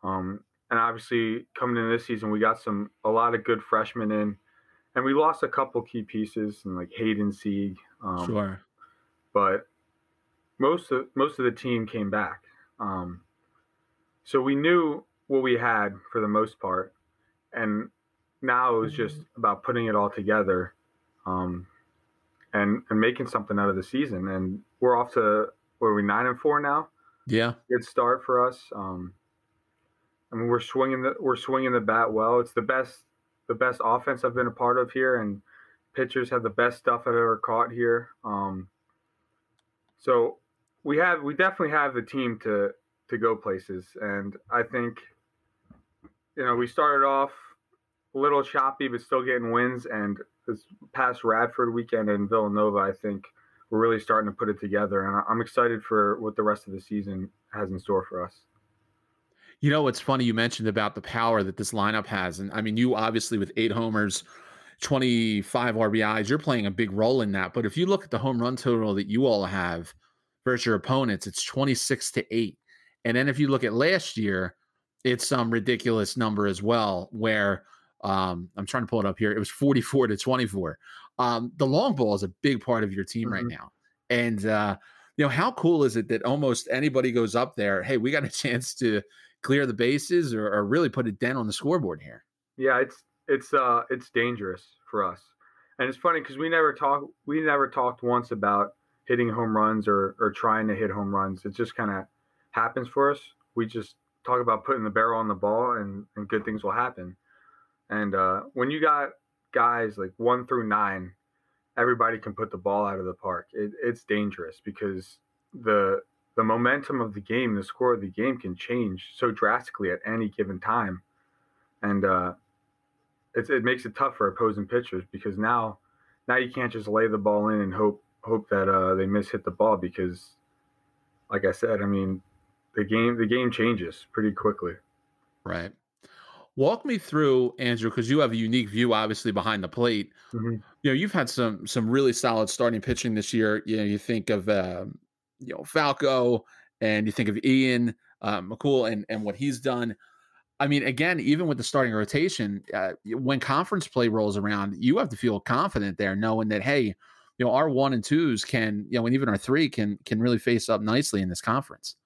Um, 0.04 0.40
and 0.70 0.78
obviously, 0.78 1.46
coming 1.58 1.76
into 1.76 1.96
this 1.96 2.06
season, 2.06 2.30
we 2.30 2.38
got 2.38 2.60
some 2.60 2.90
a 3.04 3.10
lot 3.10 3.34
of 3.34 3.42
good 3.42 3.62
freshmen 3.62 4.12
in, 4.12 4.36
and 4.94 5.04
we 5.04 5.14
lost 5.14 5.42
a 5.42 5.48
couple 5.48 5.82
key 5.82 6.02
pieces, 6.02 6.62
and 6.64 6.76
like 6.76 6.90
Hayden 6.96 7.32
Sieg. 7.32 7.76
Um, 8.02 8.26
sure. 8.26 8.60
but 9.32 9.66
most 10.58 10.90
of 10.90 11.06
most 11.14 11.38
of 11.38 11.44
the 11.44 11.50
team 11.50 11.86
came 11.86 12.10
back. 12.10 12.42
Um, 12.78 13.20
so 14.24 14.40
we 14.40 14.54
knew 14.54 15.04
what 15.26 15.42
we 15.42 15.54
had 15.54 15.94
for 16.10 16.20
the 16.20 16.28
most 16.28 16.58
part, 16.60 16.92
and 17.52 17.88
now 18.42 18.76
it 18.76 18.80
was 18.80 18.92
just 18.92 19.16
about 19.36 19.62
putting 19.62 19.86
it 19.86 19.94
all 19.94 20.10
together, 20.10 20.74
um, 21.26 21.66
and 22.52 22.82
and 22.90 23.00
making 23.00 23.26
something 23.26 23.58
out 23.58 23.68
of 23.68 23.76
the 23.76 23.82
season. 23.82 24.28
And 24.28 24.60
we're 24.80 24.96
off 24.96 25.12
to 25.14 25.48
where 25.80 25.94
we 25.94 26.02
nine 26.02 26.26
and 26.26 26.38
four 26.38 26.60
now? 26.60 26.88
Yeah. 27.26 27.54
Good 27.68 27.84
start 27.84 28.22
for 28.24 28.46
us. 28.46 28.60
Um, 28.74 29.12
I 30.32 30.36
mean, 30.36 30.46
we're 30.46 30.60
swinging 30.60 31.02
the 31.02 31.14
we're 31.18 31.36
swinging 31.36 31.72
the 31.72 31.80
bat 31.80 32.12
well. 32.12 32.38
It's 32.38 32.52
the 32.52 32.62
best 32.62 33.00
the 33.50 33.54
best 33.56 33.80
offense 33.84 34.22
I've 34.22 34.32
been 34.32 34.46
a 34.46 34.52
part 34.52 34.78
of 34.78 34.92
here, 34.92 35.20
and 35.20 35.42
pitchers 35.92 36.30
have 36.30 36.44
the 36.44 36.50
best 36.50 36.78
stuff 36.78 37.00
I've 37.00 37.08
ever 37.08 37.36
caught 37.44 37.72
here. 37.72 38.10
Um, 38.24 38.68
so 39.98 40.36
we 40.84 40.98
have 40.98 41.24
we 41.24 41.34
definitely 41.34 41.70
have 41.70 41.92
the 41.92 42.02
team 42.02 42.38
to 42.44 42.70
to 43.08 43.18
go 43.18 43.34
places, 43.34 43.88
and 44.00 44.36
I 44.52 44.62
think 44.62 44.98
you 46.36 46.44
know 46.44 46.54
we 46.54 46.68
started 46.68 47.04
off 47.04 47.32
a 48.14 48.18
little 48.18 48.44
choppy, 48.44 48.86
but 48.86 49.00
still 49.00 49.24
getting 49.24 49.50
wins. 49.50 49.84
And 49.84 50.16
this 50.46 50.60
past 50.94 51.24
Radford 51.24 51.74
weekend 51.74 52.08
in 52.08 52.28
Villanova, 52.28 52.78
I 52.78 52.92
think 52.92 53.24
we're 53.68 53.80
really 53.80 53.98
starting 53.98 54.30
to 54.30 54.36
put 54.36 54.48
it 54.48 54.60
together, 54.60 55.04
and 55.04 55.24
I'm 55.28 55.40
excited 55.40 55.82
for 55.82 56.20
what 56.20 56.36
the 56.36 56.44
rest 56.44 56.68
of 56.68 56.72
the 56.72 56.80
season 56.80 57.30
has 57.52 57.72
in 57.72 57.80
store 57.80 58.06
for 58.08 58.24
us. 58.24 58.42
You 59.60 59.70
know, 59.70 59.88
it's 59.88 60.00
funny 60.00 60.24
you 60.24 60.32
mentioned 60.34 60.68
about 60.68 60.94
the 60.94 61.02
power 61.02 61.42
that 61.42 61.56
this 61.56 61.72
lineup 61.72 62.06
has. 62.06 62.40
And 62.40 62.50
I 62.52 62.62
mean, 62.62 62.76
you 62.76 62.94
obviously 62.94 63.36
with 63.36 63.52
eight 63.56 63.72
homers, 63.72 64.24
25 64.80 65.76
RBIs, 65.76 66.28
you're 66.28 66.38
playing 66.38 66.64
a 66.66 66.70
big 66.70 66.90
role 66.92 67.20
in 67.20 67.32
that. 67.32 67.52
But 67.52 67.66
if 67.66 67.76
you 67.76 67.84
look 67.84 68.02
at 68.04 68.10
the 68.10 68.18
home 68.18 68.40
run 68.40 68.56
total 68.56 68.94
that 68.94 69.08
you 69.08 69.26
all 69.26 69.44
have 69.44 69.92
versus 70.44 70.64
your 70.64 70.76
opponents, 70.76 71.26
it's 71.26 71.44
26 71.44 72.10
to 72.12 72.34
8. 72.34 72.58
And 73.04 73.16
then 73.16 73.28
if 73.28 73.38
you 73.38 73.48
look 73.48 73.62
at 73.64 73.74
last 73.74 74.16
year, 74.16 74.56
it's 75.04 75.26
some 75.26 75.50
ridiculous 75.50 76.16
number 76.16 76.46
as 76.46 76.62
well, 76.62 77.08
where 77.12 77.64
um, 78.02 78.50
I'm 78.56 78.64
trying 78.64 78.84
to 78.84 78.86
pull 78.86 79.00
it 79.00 79.06
up 79.06 79.18
here. 79.18 79.32
It 79.32 79.38
was 79.38 79.50
44 79.50 80.06
to 80.06 80.16
24. 80.16 80.78
Um, 81.18 81.52
the 81.56 81.66
long 81.66 81.94
ball 81.94 82.14
is 82.14 82.22
a 82.22 82.28
big 82.28 82.62
part 82.64 82.82
of 82.82 82.94
your 82.94 83.04
team 83.04 83.30
right 83.30 83.44
Mhm. 83.44 83.50
now. 83.50 83.72
And, 84.08 84.44
uh, 84.46 84.78
you 85.18 85.24
know, 85.24 85.28
how 85.28 85.52
cool 85.52 85.84
is 85.84 85.96
it 85.96 86.08
that 86.08 86.22
almost 86.22 86.66
anybody 86.70 87.12
goes 87.12 87.34
up 87.34 87.56
there? 87.56 87.82
Hey, 87.82 87.98
we 87.98 88.10
got 88.10 88.24
a 88.24 88.28
chance 88.30 88.74
to 88.76 89.02
clear 89.42 89.66
the 89.66 89.74
bases 89.74 90.34
or, 90.34 90.48
or 90.48 90.64
really 90.64 90.88
put 90.88 91.06
a 91.06 91.12
dent 91.12 91.38
on 91.38 91.46
the 91.46 91.52
scoreboard 91.52 92.02
here. 92.02 92.24
Yeah, 92.56 92.80
it's 92.80 93.02
it's 93.28 93.54
uh 93.54 93.82
it's 93.90 94.10
dangerous 94.10 94.66
for 94.90 95.04
us, 95.04 95.20
and 95.78 95.88
it's 95.88 95.98
funny 95.98 96.20
because 96.20 96.38
we 96.38 96.48
never 96.48 96.72
talk 96.72 97.04
we 97.26 97.40
never 97.40 97.68
talked 97.68 98.02
once 98.02 98.30
about 98.32 98.72
hitting 99.06 99.28
home 99.28 99.56
runs 99.56 99.88
or 99.88 100.14
or 100.18 100.32
trying 100.32 100.68
to 100.68 100.74
hit 100.74 100.90
home 100.90 101.14
runs. 101.14 101.44
It 101.44 101.54
just 101.54 101.74
kind 101.74 101.90
of 101.90 102.04
happens 102.50 102.88
for 102.88 103.10
us. 103.10 103.20
We 103.54 103.66
just 103.66 103.94
talk 104.26 104.40
about 104.40 104.64
putting 104.64 104.84
the 104.84 104.90
barrel 104.90 105.18
on 105.18 105.28
the 105.28 105.34
ball, 105.34 105.72
and 105.72 106.04
and 106.16 106.28
good 106.28 106.44
things 106.44 106.62
will 106.62 106.72
happen. 106.72 107.16
And 107.88 108.14
uh, 108.14 108.42
when 108.54 108.70
you 108.70 108.80
got 108.80 109.10
guys 109.52 109.98
like 109.98 110.12
one 110.16 110.46
through 110.46 110.68
nine, 110.68 111.12
everybody 111.76 112.18
can 112.18 112.34
put 112.34 112.50
the 112.50 112.56
ball 112.56 112.86
out 112.86 112.98
of 112.98 113.04
the 113.04 113.14
park. 113.14 113.48
It, 113.52 113.72
it's 113.82 114.04
dangerous 114.04 114.60
because 114.64 115.18
the 115.52 116.00
the 116.36 116.44
momentum 116.44 117.00
of 117.00 117.14
the 117.14 117.20
game, 117.20 117.54
the 117.54 117.64
score 117.64 117.92
of 117.92 118.00
the 118.00 118.08
game 118.08 118.38
can 118.38 118.54
change 118.54 119.12
so 119.16 119.30
drastically 119.30 119.90
at 119.90 119.98
any 120.06 120.28
given 120.28 120.60
time. 120.60 121.02
And 121.82 122.04
uh, 122.04 122.34
it's, 123.34 123.50
it 123.50 123.64
makes 123.64 123.84
it 123.84 123.94
tough 123.96 124.16
for 124.16 124.28
opposing 124.28 124.66
pitchers 124.66 125.04
because 125.10 125.38
now 125.38 125.78
now 126.28 126.36
you 126.36 126.50
can't 126.50 126.72
just 126.72 126.88
lay 126.88 127.08
the 127.08 127.18
ball 127.18 127.48
in 127.48 127.60
and 127.60 127.74
hope 127.74 128.02
hope 128.22 128.48
that 128.50 128.68
uh, 128.68 128.94
they 128.94 129.06
miss 129.06 129.30
hit 129.30 129.44
the 129.44 129.50
ball 129.50 129.76
because 129.76 130.32
like 131.30 131.44
I 131.44 131.52
said, 131.52 131.80
I 131.82 131.86
mean 131.86 132.22
the 132.74 132.84
game 132.84 133.16
the 133.16 133.26
game 133.26 133.50
changes 133.50 134.06
pretty 134.12 134.32
quickly. 134.32 134.72
Right. 135.44 135.72
Walk 136.56 136.84
me 136.84 136.98
through, 136.98 137.54
Andrew, 137.58 137.88
because 137.88 138.10
you 138.10 138.18
have 138.18 138.32
a 138.32 138.36
unique 138.36 138.68
view, 138.68 138.92
obviously, 138.92 139.32
behind 139.32 139.62
the 139.64 139.68
plate. 139.68 140.12
Mhm. 140.34 140.60
You 140.82 140.90
know, 140.90 140.92
you've 140.92 141.12
had 141.12 141.30
some 141.30 141.66
some 141.66 141.88
really 141.88 142.12
solid 142.12 142.50
starting 142.50 142.80
pitching 142.80 143.14
this 143.14 143.32
year. 143.32 143.62
You 143.66 143.76
know, 143.78 143.84
you 143.84 143.98
think 143.98 144.30
of 144.30 144.48
um, 144.48 144.98
you 145.40 145.54
know 145.54 145.64
Falco, 145.64 146.44
and 146.80 147.06
you 147.06 147.12
think 147.12 147.28
of 147.28 147.38
Ian 147.44 147.94
uh, 148.22 148.40
McCool 148.40 148.90
and 148.90 149.04
and 149.08 149.24
what 149.24 149.36
he's 149.36 149.60
done. 149.60 149.96
I 150.60 150.66
mean, 150.66 150.82
again, 150.84 151.20
even 151.20 151.46
with 151.46 151.58
the 151.58 151.64
starting 151.64 151.94
rotation, 151.94 152.62
uh, 152.74 152.92
when 153.06 153.40
conference 153.40 153.88
play 153.88 154.08
rolls 154.08 154.36
around, 154.36 154.76
you 154.78 154.98
have 154.98 155.08
to 155.10 155.16
feel 155.16 155.40
confident 155.40 155.98
there, 155.98 156.14
knowing 156.14 156.48
that 156.48 156.62
hey, 156.62 156.82
you 157.38 157.46
know, 157.46 157.52
our 157.52 157.70
one 157.70 157.94
and 157.94 158.04
twos 158.04 158.44
can, 158.44 158.86
you 158.90 158.98
know, 158.98 159.06
and 159.06 159.14
even 159.14 159.28
our 159.28 159.38
three 159.38 159.68
can 159.70 159.98
can 160.04 160.20
really 160.20 160.38
face 160.38 160.68
up 160.68 160.82
nicely 160.82 161.22
in 161.22 161.28
this 161.30 161.40
conference. 161.40 161.96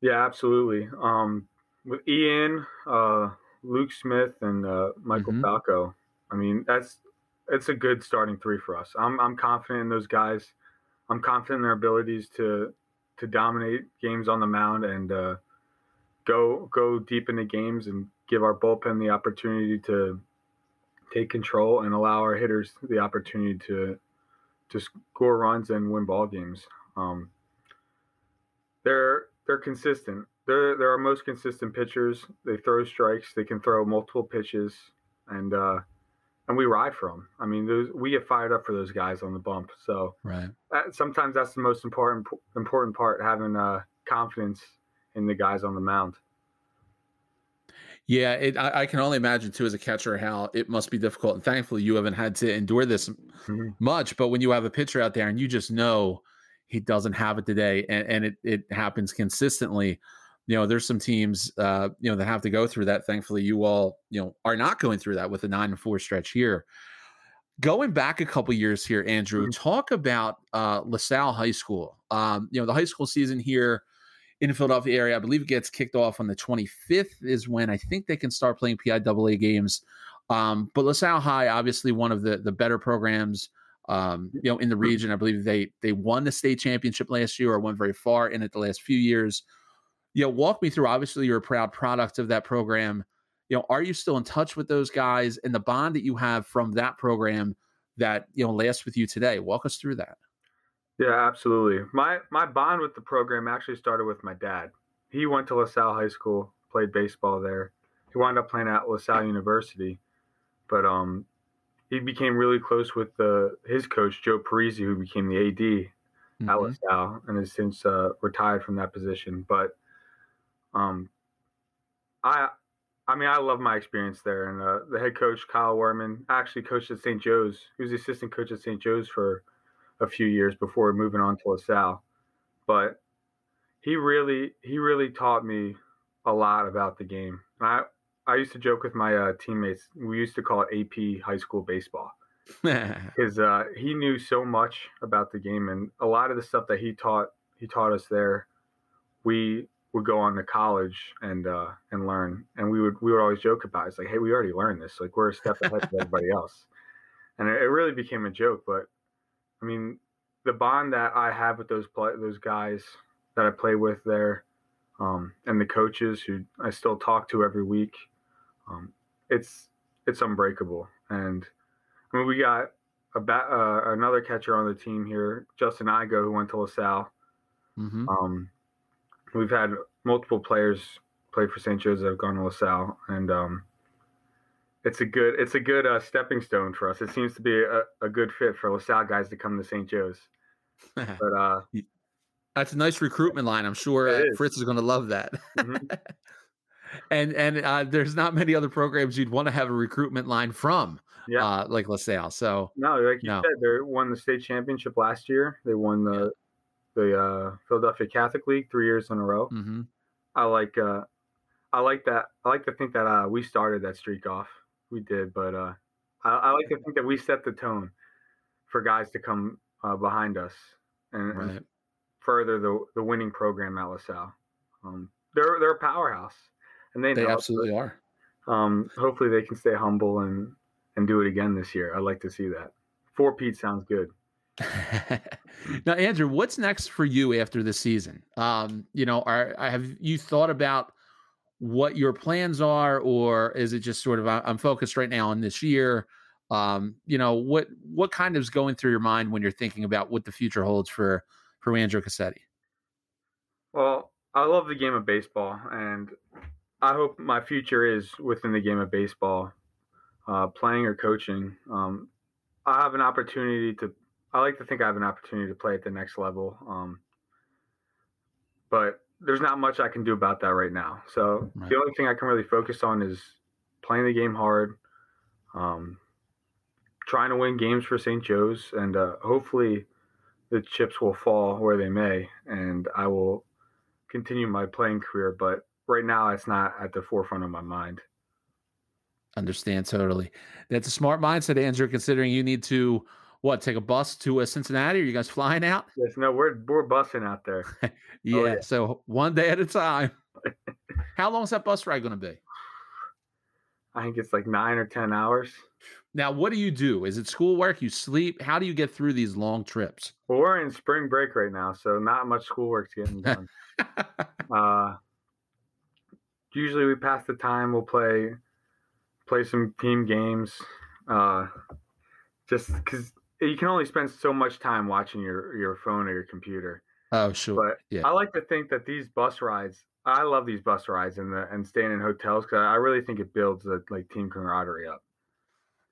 Yeah, 0.00 0.24
absolutely. 0.24 0.88
Um, 1.00 1.48
with 1.84 2.06
Ian, 2.06 2.66
uh, 2.86 3.30
Luke 3.62 3.92
Smith, 3.92 4.34
and 4.42 4.64
uh, 4.64 4.92
Michael 4.98 5.32
Mhm. 5.32 5.42
Falco, 5.42 5.94
I 6.30 6.36
mean 6.36 6.64
that's 6.66 7.00
it's 7.48 7.68
a 7.68 7.74
good 7.74 8.02
starting 8.02 8.38
three 8.38 8.58
for 8.58 8.76
us. 8.76 8.94
I'm 8.98 9.18
I'm 9.20 9.36
confident 9.36 9.82
in 9.82 9.88
those 9.88 10.06
guys. 10.06 10.52
I'm 11.10 11.20
confident 11.20 11.58
in 11.58 11.62
their 11.62 11.72
abilities 11.72 12.28
to 12.36 12.74
to 13.18 13.26
dominate 13.26 13.82
games 14.00 14.28
on 14.28 14.40
the 14.40 14.46
mound 14.46 14.84
and 14.84 15.10
uh, 15.10 15.36
go 16.24 16.68
go 16.72 16.98
deep 16.98 17.28
into 17.28 17.44
games 17.44 17.86
and 17.86 18.06
give 18.28 18.42
our 18.42 18.54
bullpen 18.54 19.00
the 19.00 19.10
opportunity 19.10 19.78
to 19.78 20.20
take 21.12 21.30
control 21.30 21.80
and 21.82 21.94
allow 21.94 22.20
our 22.20 22.34
hitters 22.34 22.72
the 22.82 22.98
opportunity 22.98 23.58
to 23.66 23.98
to 24.70 24.80
score 24.80 25.38
runs 25.38 25.70
and 25.70 25.90
win 25.90 26.04
ball 26.04 26.26
games. 26.26 26.66
Um, 26.96 27.30
they're 28.84 29.26
they're 29.46 29.58
consistent. 29.58 30.26
They're 30.46 30.76
they're 30.76 30.90
our 30.90 30.98
most 30.98 31.24
consistent 31.24 31.74
pitchers. 31.74 32.24
They 32.44 32.58
throw 32.58 32.84
strikes. 32.84 33.32
They 33.34 33.44
can 33.44 33.60
throw 33.60 33.84
multiple 33.84 34.22
pitches, 34.22 34.74
and 35.28 35.54
uh, 35.54 35.80
and 36.48 36.56
we 36.56 36.64
ride 36.64 36.94
for 36.94 37.10
them. 37.10 37.28
I 37.38 37.46
mean, 37.46 37.66
those, 37.66 37.88
we 37.94 38.10
get 38.10 38.26
fired 38.26 38.52
up 38.52 38.64
for 38.64 38.72
those 38.72 38.90
guys 38.90 39.22
on 39.22 39.32
the 39.34 39.38
bump. 39.38 39.70
So 39.84 40.16
right. 40.24 40.48
That, 40.70 40.94
sometimes 40.94 41.34
that's 41.34 41.54
the 41.54 41.60
most 41.60 41.84
important 41.84 42.26
important 42.56 42.96
part, 42.96 43.22
having 43.22 43.54
uh, 43.54 43.80
confidence 44.08 44.62
in 45.14 45.26
the 45.26 45.34
guys 45.34 45.62
on 45.62 45.74
the 45.74 45.80
mound. 45.80 46.14
Yeah, 48.06 48.32
it, 48.32 48.56
I, 48.56 48.80
I, 48.80 48.86
can 48.86 49.00
only 49.00 49.18
imagine 49.18 49.52
too 49.52 49.66
as 49.66 49.74
a 49.74 49.78
catcher 49.78 50.16
how 50.16 50.48
it 50.54 50.70
must 50.70 50.90
be 50.90 50.96
difficult. 50.96 51.34
And 51.34 51.44
thankfully, 51.44 51.82
you 51.82 51.94
haven't 51.94 52.14
had 52.14 52.34
to 52.36 52.50
endure 52.50 52.86
this 52.86 53.10
mm-hmm. 53.10 53.68
much. 53.80 54.16
But 54.16 54.28
when 54.28 54.40
you 54.40 54.50
have 54.52 54.64
a 54.64 54.70
pitcher 54.70 55.02
out 55.02 55.12
there 55.12 55.28
and 55.28 55.38
you 55.38 55.46
just 55.46 55.70
know 55.70 56.22
he 56.68 56.80
doesn't 56.80 57.12
have 57.12 57.36
it 57.36 57.44
today, 57.44 57.84
and, 57.90 58.08
and 58.08 58.24
it 58.24 58.36
it 58.42 58.62
happens 58.70 59.12
consistently, 59.12 60.00
you 60.48 60.56
know, 60.56 60.66
there's 60.66 60.86
some 60.86 60.98
teams, 60.98 61.52
uh, 61.58 61.90
you 62.00 62.10
know, 62.10 62.16
that 62.16 62.24
have 62.24 62.40
to 62.40 62.50
go 62.50 62.66
through 62.66 62.86
that. 62.86 63.04
Thankfully, 63.04 63.42
you 63.42 63.64
all, 63.64 63.98
you 64.08 64.18
know, 64.18 64.34
are 64.46 64.56
not 64.56 64.80
going 64.80 64.98
through 64.98 65.16
that 65.16 65.30
with 65.30 65.44
a 65.44 65.48
nine 65.48 65.70
and 65.70 65.78
four 65.78 65.98
stretch 65.98 66.30
here. 66.30 66.64
Going 67.60 67.90
back 67.90 68.22
a 68.22 68.26
couple 68.26 68.54
years 68.54 68.86
here, 68.86 69.04
Andrew, 69.06 69.42
mm-hmm. 69.42 69.50
talk 69.50 69.90
about 69.90 70.36
uh, 70.54 70.80
LaSalle 70.86 71.34
High 71.34 71.50
School. 71.50 71.98
Um, 72.10 72.48
you 72.50 72.60
know, 72.60 72.64
the 72.64 72.72
high 72.72 72.86
school 72.86 73.06
season 73.06 73.38
here 73.38 73.82
in 74.40 74.48
the 74.48 74.54
Philadelphia 74.54 74.98
area. 74.98 75.16
I 75.16 75.18
believe 75.18 75.42
it 75.42 75.48
gets 75.48 75.68
kicked 75.68 75.94
off 75.94 76.18
on 76.18 76.26
the 76.26 76.36
25th 76.36 77.22
is 77.22 77.46
when 77.46 77.68
I 77.68 77.76
think 77.76 78.06
they 78.06 78.16
can 78.16 78.30
start 78.30 78.58
playing 78.58 78.78
PIAA 78.78 79.38
games. 79.38 79.82
Um, 80.30 80.70
but 80.74 80.86
LaSalle 80.86 81.20
High, 81.20 81.48
obviously 81.48 81.92
one 81.92 82.10
of 82.10 82.22
the 82.22 82.38
the 82.38 82.52
better 82.52 82.78
programs, 82.78 83.50
um, 83.90 84.30
you 84.32 84.50
know, 84.50 84.58
in 84.58 84.70
the 84.70 84.76
region. 84.76 85.10
I 85.10 85.16
believe 85.16 85.44
they 85.44 85.72
they 85.82 85.92
won 85.92 86.24
the 86.24 86.32
state 86.32 86.58
championship 86.58 87.10
last 87.10 87.38
year 87.38 87.52
or 87.52 87.60
went 87.60 87.76
very 87.76 87.92
far 87.92 88.28
in 88.28 88.42
it 88.42 88.52
the 88.52 88.60
last 88.60 88.80
few 88.80 88.96
years. 88.96 89.42
You 90.14 90.24
know, 90.24 90.30
walk 90.30 90.62
me 90.62 90.70
through. 90.70 90.86
Obviously, 90.86 91.26
you're 91.26 91.38
a 91.38 91.42
proud 91.42 91.72
product 91.72 92.18
of 92.18 92.28
that 92.28 92.44
program. 92.44 93.04
You 93.48 93.58
know, 93.58 93.66
are 93.68 93.82
you 93.82 93.94
still 93.94 94.16
in 94.16 94.24
touch 94.24 94.56
with 94.56 94.68
those 94.68 94.90
guys 94.90 95.38
and 95.38 95.54
the 95.54 95.60
bond 95.60 95.94
that 95.94 96.04
you 96.04 96.16
have 96.16 96.46
from 96.46 96.72
that 96.72 96.98
program 96.98 97.56
that 97.96 98.26
you 98.34 98.44
know 98.44 98.52
lasts 98.52 98.84
with 98.84 98.96
you 98.96 99.06
today? 99.06 99.38
Walk 99.38 99.64
us 99.66 99.76
through 99.76 99.96
that. 99.96 100.16
Yeah, 100.98 101.26
absolutely. 101.26 101.86
My 101.92 102.18
my 102.30 102.44
bond 102.46 102.80
with 102.80 102.94
the 102.94 103.00
program 103.00 103.48
actually 103.48 103.76
started 103.76 104.04
with 104.04 104.22
my 104.24 104.34
dad. 104.34 104.70
He 105.10 105.26
went 105.26 105.46
to 105.48 105.54
LaSalle 105.54 105.94
High 105.94 106.08
School, 106.08 106.52
played 106.70 106.92
baseball 106.92 107.40
there. 107.40 107.72
He 108.12 108.18
wound 108.18 108.38
up 108.38 108.50
playing 108.50 108.68
at 108.68 108.88
LaSalle 108.88 109.24
University, 109.24 110.00
but 110.68 110.84
um, 110.84 111.24
he 111.88 112.00
became 112.00 112.36
really 112.36 112.58
close 112.58 112.94
with 112.94 113.14
the 113.16 113.56
his 113.66 113.86
coach 113.86 114.22
Joe 114.22 114.38
Parisi, 114.38 114.78
who 114.78 114.96
became 114.96 115.28
the 115.28 115.48
AD 115.48 115.54
mm-hmm. 115.58 116.48
at 116.48 116.60
LaSalle 116.60 117.22
and 117.28 117.38
has 117.38 117.52
since 117.52 117.86
uh, 117.86 118.10
retired 118.20 118.64
from 118.64 118.76
that 118.76 118.92
position. 118.92 119.46
But 119.48 119.76
um, 120.74 121.08
I 122.24 122.48
I 123.08 123.14
mean, 123.14 123.28
I 123.28 123.38
love 123.38 123.58
my 123.58 123.76
experience 123.76 124.20
there. 124.22 124.50
And 124.50 124.62
uh, 124.62 124.84
the 124.90 124.98
head 124.98 125.16
coach, 125.16 125.40
Kyle 125.50 125.76
Werman, 125.76 126.24
actually 126.28 126.62
coached 126.62 126.90
at 126.90 127.00
St. 127.00 127.22
Joe's. 127.22 127.58
He 127.78 127.82
was 127.82 127.90
the 127.90 127.96
assistant 127.96 128.32
coach 128.32 128.52
at 128.52 128.60
St. 128.60 128.80
Joe's 128.80 129.08
for 129.08 129.42
a 130.00 130.06
few 130.06 130.26
years 130.26 130.54
before 130.54 130.92
moving 130.92 131.20
on 131.20 131.38
to 131.38 131.48
LaSalle. 131.48 132.02
But 132.66 133.00
he 133.80 133.96
really 133.96 134.52
he 134.62 134.78
really 134.78 135.08
taught 135.08 135.44
me 135.44 135.74
a 136.26 136.32
lot 136.32 136.68
about 136.68 136.98
the 136.98 137.04
game. 137.04 137.40
And 137.60 137.68
I 137.68 137.80
I 138.26 138.36
used 138.36 138.52
to 138.52 138.58
joke 138.58 138.82
with 138.82 138.94
my 138.94 139.16
uh, 139.16 139.32
teammates. 139.40 139.88
We 139.96 140.18
used 140.18 140.34
to 140.34 140.42
call 140.42 140.66
it 140.68 140.78
AP 140.78 141.22
high 141.22 141.38
school 141.38 141.62
baseball 141.62 142.12
because 142.62 143.38
uh, 143.38 143.64
he 143.74 143.94
knew 143.94 144.18
so 144.18 144.44
much 144.44 144.88
about 145.00 145.32
the 145.32 145.38
game, 145.38 145.70
and 145.70 145.90
a 146.00 146.06
lot 146.06 146.30
of 146.30 146.36
the 146.36 146.42
stuff 146.42 146.66
that 146.68 146.78
he 146.78 146.92
taught 146.92 147.28
he 147.58 147.66
taught 147.66 147.92
us 147.92 148.04
there, 148.10 148.46
we 149.24 149.66
would 149.92 150.04
go 150.04 150.18
on 150.18 150.34
to 150.34 150.42
college 150.42 150.96
and 151.22 151.46
uh, 151.46 151.68
and 151.92 152.06
learn. 152.06 152.44
And 152.56 152.70
we 152.70 152.80
would 152.80 153.00
we 153.00 153.12
would 153.12 153.20
always 153.20 153.40
joke 153.40 153.64
about 153.64 153.86
it. 153.86 153.88
it's 153.90 153.98
like, 153.98 154.08
hey, 154.08 154.18
we 154.18 154.32
already 154.32 154.52
learned 154.52 154.82
this. 154.82 154.98
Like 155.00 155.16
we're 155.16 155.30
a 155.30 155.34
step 155.34 155.56
ahead 155.62 155.82
of 155.82 155.94
everybody 155.94 156.30
else. 156.30 156.66
And 157.38 157.48
it, 157.48 157.62
it 157.62 157.66
really 157.66 157.92
became 157.92 158.26
a 158.26 158.30
joke, 158.30 158.64
but 158.66 158.86
I 159.62 159.66
mean, 159.66 159.98
the 160.44 160.52
bond 160.52 160.92
that 160.92 161.12
I 161.14 161.32
have 161.32 161.58
with 161.58 161.68
those 161.68 161.86
play, 161.86 162.12
those 162.18 162.38
guys 162.38 162.82
that 163.36 163.46
I 163.46 163.50
play 163.50 163.74
with 163.74 163.98
there, 164.04 164.44
um, 165.00 165.32
and 165.46 165.60
the 165.60 165.66
coaches 165.66 166.22
who 166.22 166.44
I 166.60 166.70
still 166.70 166.96
talk 166.96 167.28
to 167.30 167.44
every 167.44 167.64
week, 167.64 167.94
um, 168.70 168.92
it's 169.30 169.68
it's 170.06 170.22
unbreakable. 170.22 170.88
And 171.10 171.44
I 172.12 172.16
mean, 172.16 172.26
we 172.26 172.38
got 172.38 172.72
a 173.14 173.20
bat, 173.20 173.46
uh, 173.50 173.92
another 173.92 174.20
catcher 174.20 174.56
on 174.56 174.66
the 174.66 174.74
team 174.74 175.06
here, 175.06 175.46
Justin 175.58 175.86
Igo, 175.86 176.24
who 176.24 176.32
went 176.32 176.50
to 176.50 176.58
LaSalle. 176.58 177.10
Mm-hmm. 177.78 178.08
Um, 178.08 178.50
we've 179.34 179.50
had 179.50 179.70
multiple 180.04 180.40
players 180.40 180.80
play 181.32 181.46
for 181.46 181.60
St. 181.60 181.80
Joe's 181.80 182.00
that 182.00 182.08
have 182.08 182.18
gone 182.18 182.36
to 182.36 182.44
LaSalle, 182.44 182.98
and 183.08 183.30
um, 183.30 183.62
it's 184.84 185.00
a 185.00 185.04
good 185.04 185.38
it's 185.38 185.54
a 185.54 185.60
good 185.60 185.86
uh, 185.86 186.00
stepping 186.00 186.40
stone 186.40 186.72
for 186.72 186.90
us. 186.90 187.00
It 187.00 187.10
seems 187.10 187.34
to 187.34 187.42
be 187.42 187.62
a, 187.62 187.82
a 188.04 188.08
good 188.08 188.30
fit 188.38 188.56
for 188.56 188.70
LaSalle 188.70 189.04
guys 189.04 189.28
to 189.28 189.36
come 189.36 189.58
to 189.58 189.64
St. 189.64 189.88
Joe's. 189.88 190.18
But 190.94 191.32
uh, 191.36 191.60
that's 192.54 192.72
a 192.72 192.76
nice 192.76 193.00
recruitment 193.00 193.46
line. 193.46 193.64
I'm 193.64 193.74
sure 193.74 194.08
uh, 194.08 194.22
Fritz 194.36 194.56
is 194.56 194.64
going 194.64 194.76
to 194.76 194.82
love 194.82 195.08
that. 195.08 195.32
Mm-hmm. 195.58 195.86
and 197.10 197.32
and 197.34 197.58
uh, 197.58 197.84
there's 197.84 198.14
not 198.14 198.34
many 198.34 198.54
other 198.54 198.68
programs 198.68 199.18
you'd 199.18 199.30
want 199.30 199.46
to 199.46 199.52
have 199.52 199.68
a 199.68 199.72
recruitment 199.72 200.28
line 200.28 200.52
from. 200.52 201.00
Yeah, 201.28 201.44
uh, 201.44 201.66
like 201.68 201.88
LaSalle. 201.88 202.30
So 202.30 202.70
no, 202.76 202.98
like 203.00 203.22
you 203.22 203.28
no. 203.28 203.42
said, 203.42 203.60
they 203.60 203.82
won 203.82 204.10
the 204.10 204.16
state 204.16 204.42
championship 204.42 204.96
last 204.96 205.28
year. 205.28 205.58
They 205.64 205.74
won 205.74 206.04
the. 206.04 206.32
The 206.98 207.16
uh, 207.16 207.56
Philadelphia 207.68 208.08
Catholic 208.08 208.48
League 208.48 208.68
three 208.72 208.86
years 208.86 209.10
in 209.10 209.18
a 209.18 209.22
row. 209.22 209.46
Mm-hmm. 209.52 209.82
I 210.34 210.44
like 210.46 210.76
uh, 210.76 211.02
I 211.72 211.78
like 211.78 212.04
that. 212.06 212.24
I 212.44 212.48
like 212.48 212.64
to 212.64 212.72
think 212.72 212.92
that 212.94 213.06
uh, 213.06 213.28
we 213.28 213.40
started 213.40 213.82
that 213.82 213.96
streak 213.96 214.26
off 214.26 214.48
we 214.90 214.98
did, 215.02 215.32
but 215.32 215.54
uh, 215.54 215.74
I, 216.24 216.30
I, 216.30 216.50
like 216.50 216.68
to 216.70 216.76
think 216.78 216.96
that 216.96 217.04
we 217.04 217.16
set 217.16 217.44
the 217.44 217.52
tone 217.52 217.92
for 218.66 218.80
guys 218.80 219.10
to 219.10 219.20
come 219.20 219.58
uh, 219.84 219.94
behind 219.94 220.38
us 220.38 220.54
and, 221.12 221.36
right. 221.36 221.50
and, 221.50 221.64
further 222.18 222.58
the 222.58 222.84
the 222.96 223.02
winning 223.02 223.30
program 223.30 223.78
at 223.78 223.84
LaSalle. 223.84 224.34
Um, 224.84 225.08
they're 225.36 225.58
they're 225.60 225.74
a 225.74 225.78
powerhouse, 225.78 226.34
and 226.96 227.04
they 227.04 227.14
they 227.14 227.28
absolutely 227.28 227.76
are. 227.76 227.94
Um, 228.48 228.90
hopefully, 228.98 229.30
they 229.30 229.46
can 229.46 229.56
stay 229.56 229.74
humble 229.74 230.18
and 230.18 230.50
and 230.96 231.06
do 231.06 231.20
it 231.20 231.28
again 231.28 231.54
this 231.54 231.76
year. 231.76 231.94
I'd 231.94 232.02
like 232.02 232.20
to 232.22 232.30
see 232.30 232.48
that. 232.48 232.72
Four 233.14 233.36
peat 233.36 233.56
sounds 233.56 233.84
good. 233.84 234.10
now, 235.86 235.94
Andrew, 235.94 236.28
what's 236.28 236.58
next 236.58 236.88
for 236.88 237.04
you 237.04 237.40
after 237.40 237.62
this 237.62 237.78
season? 237.78 238.22
Um, 238.36 238.84
you 238.92 239.06
know, 239.06 239.22
are 239.22 239.54
have 239.58 239.86
you 240.00 240.18
thought 240.18 240.50
about 240.50 240.92
what 241.58 241.96
your 241.96 242.12
plans 242.12 242.60
are, 242.60 243.00
or 243.00 243.52
is 243.52 243.72
it 243.72 243.80
just 243.80 244.02
sort 244.02 244.18
of 244.18 244.26
I'm 244.26 244.58
focused 244.58 244.96
right 244.96 245.08
now 245.08 245.30
on 245.30 245.40
this 245.40 245.62
year? 245.62 246.06
Um, 246.50 246.94
you 247.06 247.18
know, 247.18 247.34
what 247.34 247.68
what 247.82 248.10
kind 248.10 248.36
of 248.36 248.40
is 248.40 248.50
going 248.50 248.74
through 248.74 248.92
your 248.92 249.00
mind 249.00 249.30
when 249.30 249.42
you're 249.42 249.50
thinking 249.50 249.84
about 249.84 250.10
what 250.10 250.24
the 250.24 250.32
future 250.32 250.64
holds 250.64 250.88
for 250.88 251.24
for 251.60 251.76
Andrew 251.76 252.00
Cassetti? 252.00 252.40
Well, 253.72 254.12
I 254.34 254.44
love 254.44 254.66
the 254.68 254.74
game 254.74 254.94
of 254.94 255.04
baseball, 255.04 255.58
and 255.70 256.10
I 256.80 256.94
hope 256.94 257.18
my 257.18 257.40
future 257.40 257.84
is 257.84 258.10
within 258.18 258.52
the 258.52 258.60
game 258.60 258.78
of 258.78 258.90
baseball, 258.90 259.52
uh, 260.26 260.46
playing 260.48 260.86
or 260.86 260.94
coaching. 260.94 261.54
Um, 261.70 262.08
I 262.66 262.80
have 262.82 262.94
an 262.94 263.00
opportunity 263.00 263.74
to. 263.74 263.92
I 264.32 264.40
like 264.40 264.58
to 264.58 264.64
think 264.64 264.82
I 264.82 264.86
have 264.86 264.96
an 264.96 265.02
opportunity 265.02 265.48
to 265.48 265.54
play 265.54 265.74
at 265.74 265.82
the 265.82 265.90
next 265.90 266.18
level. 266.18 266.56
Um, 266.68 267.00
but 268.70 269.00
there's 269.20 269.40
not 269.40 269.58
much 269.58 269.80
I 269.80 269.88
can 269.88 270.04
do 270.04 270.12
about 270.12 270.40
that 270.40 270.54
right 270.54 270.72
now. 270.72 271.02
So 271.12 271.50
right. 271.54 271.68
the 271.68 271.76
only 271.76 271.92
thing 271.96 272.06
I 272.06 272.14
can 272.14 272.28
really 272.28 272.44
focus 272.44 272.82
on 272.82 273.02
is 273.02 273.20
playing 273.82 274.04
the 274.04 274.12
game 274.12 274.34
hard, 274.34 274.74
um, 275.54 275.98
trying 277.06 277.30
to 277.30 277.36
win 277.36 277.56
games 277.56 277.84
for 277.84 277.98
St. 277.98 278.22
Joe's, 278.22 278.66
and 278.74 278.96
uh, 278.96 279.16
hopefully 279.22 279.86
the 280.50 280.62
chips 280.62 281.00
will 281.00 281.14
fall 281.14 281.56
where 281.58 281.76
they 281.76 281.88
may, 281.88 282.28
and 282.46 282.86
I 282.96 283.06
will 283.06 283.44
continue 284.10 284.46
my 284.46 284.66
playing 284.66 285.00
career. 285.00 285.34
But 285.38 285.66
right 285.86 286.04
now, 286.04 286.28
it's 286.28 286.46
not 286.46 286.74
at 286.80 286.92
the 286.92 287.02
forefront 287.02 287.44
of 287.44 287.50
my 287.50 287.60
mind. 287.60 288.00
Understand 289.36 289.86
totally. 289.86 290.30
That's 290.68 290.88
a 290.88 290.90
smart 290.90 291.20
mindset, 291.20 291.62
Andrew. 291.62 291.88
Considering 291.88 292.30
you 292.30 292.42
need 292.42 292.62
to 292.64 293.04
what 293.40 293.60
take 293.60 293.76
a 293.76 293.80
bus 293.80 294.16
to 294.16 294.40
uh, 294.40 294.46
Cincinnati? 294.46 295.00
Are 295.00 295.04
you 295.04 295.12
guys 295.12 295.28
flying 295.28 295.64
out? 295.64 295.86
Yes, 295.96 296.16
no, 296.16 296.32
we're 296.32 296.58
we're 296.66 296.86
busing 296.86 297.26
out 297.26 297.44
there. 297.44 297.64
yeah, 298.22 298.36
oh, 298.36 298.44
yeah, 298.46 298.60
so 298.60 299.02
one 299.06 299.34
day 299.34 299.50
at 299.50 299.60
a 299.60 299.66
time. 299.66 300.10
How 301.16 301.30
long 301.30 301.44
is 301.44 301.50
that 301.50 301.64
bus 301.64 301.86
ride 301.86 302.02
going 302.02 302.10
to 302.10 302.16
be? 302.16 302.36
I 303.94 304.02
think 304.02 304.18
it's 304.18 304.32
like 304.32 304.46
nine 304.46 304.78
or 304.78 304.86
ten 304.86 305.12
hours. 305.12 305.50
Now, 306.14 306.32
what 306.32 306.52
do 306.52 306.58
you 306.58 306.70
do? 306.70 307.04
Is 307.04 307.18
it 307.18 307.28
schoolwork? 307.28 307.82
You 307.82 307.90
sleep? 307.90 308.40
How 308.40 308.58
do 308.58 308.66
you 308.66 308.74
get 308.74 308.90
through 308.90 309.12
these 309.12 309.36
long 309.36 309.62
trips? 309.62 310.12
Well, 310.26 310.38
we're 310.38 310.62
in 310.62 310.70
spring 310.70 311.08
break 311.08 311.36
right 311.36 311.52
now, 311.52 311.74
so 311.74 311.98
not 311.98 312.26
much 312.26 312.44
schoolwork's 312.44 312.94
getting 312.94 313.22
done. 313.22 313.48
uh, 314.50 314.94
usually 316.54 316.86
we 316.86 316.94
pass 316.94 317.24
the 317.26 317.34
time. 317.34 317.72
We'll 317.72 317.82
play 317.82 318.34
play 319.28 319.44
some 319.44 319.74
team 319.80 320.06
games. 320.06 320.52
Uh, 321.06 321.46
just 322.48 322.72
because 322.74 323.12
you 323.40 323.56
can 323.56 323.68
only 323.68 323.84
spend 323.84 324.10
so 324.10 324.32
much 324.32 324.58
time 324.58 324.88
watching 324.88 325.20
your 325.20 325.56
your 325.56 325.76
phone 325.76 326.08
or 326.08 326.12
your 326.12 326.24
computer. 326.24 326.82
Oh, 327.12 327.32
sure. 327.32 327.54
But 327.54 327.78
yeah. 327.90 328.06
I 328.06 328.10
like 328.10 328.32
to 328.34 328.40
think 328.42 328.68
that 328.70 328.84
these 328.86 329.08
bus 329.08 329.40
rides. 329.40 329.84
I 330.04 330.22
love 330.22 330.46
these 330.46 330.62
bus 330.62 330.88
rides 330.88 331.18
and 331.18 331.32
the 331.32 331.48
and 331.50 331.66
staying 331.66 331.92
in 331.92 332.00
hotels 332.00 332.44
because 332.44 332.60
I 332.60 332.74
really 332.74 333.02
think 333.02 333.20
it 333.20 333.32
builds 333.34 333.64
the 333.64 333.82
like 333.90 334.08
team 334.10 334.30
camaraderie 334.30 334.88
up. 334.88 335.02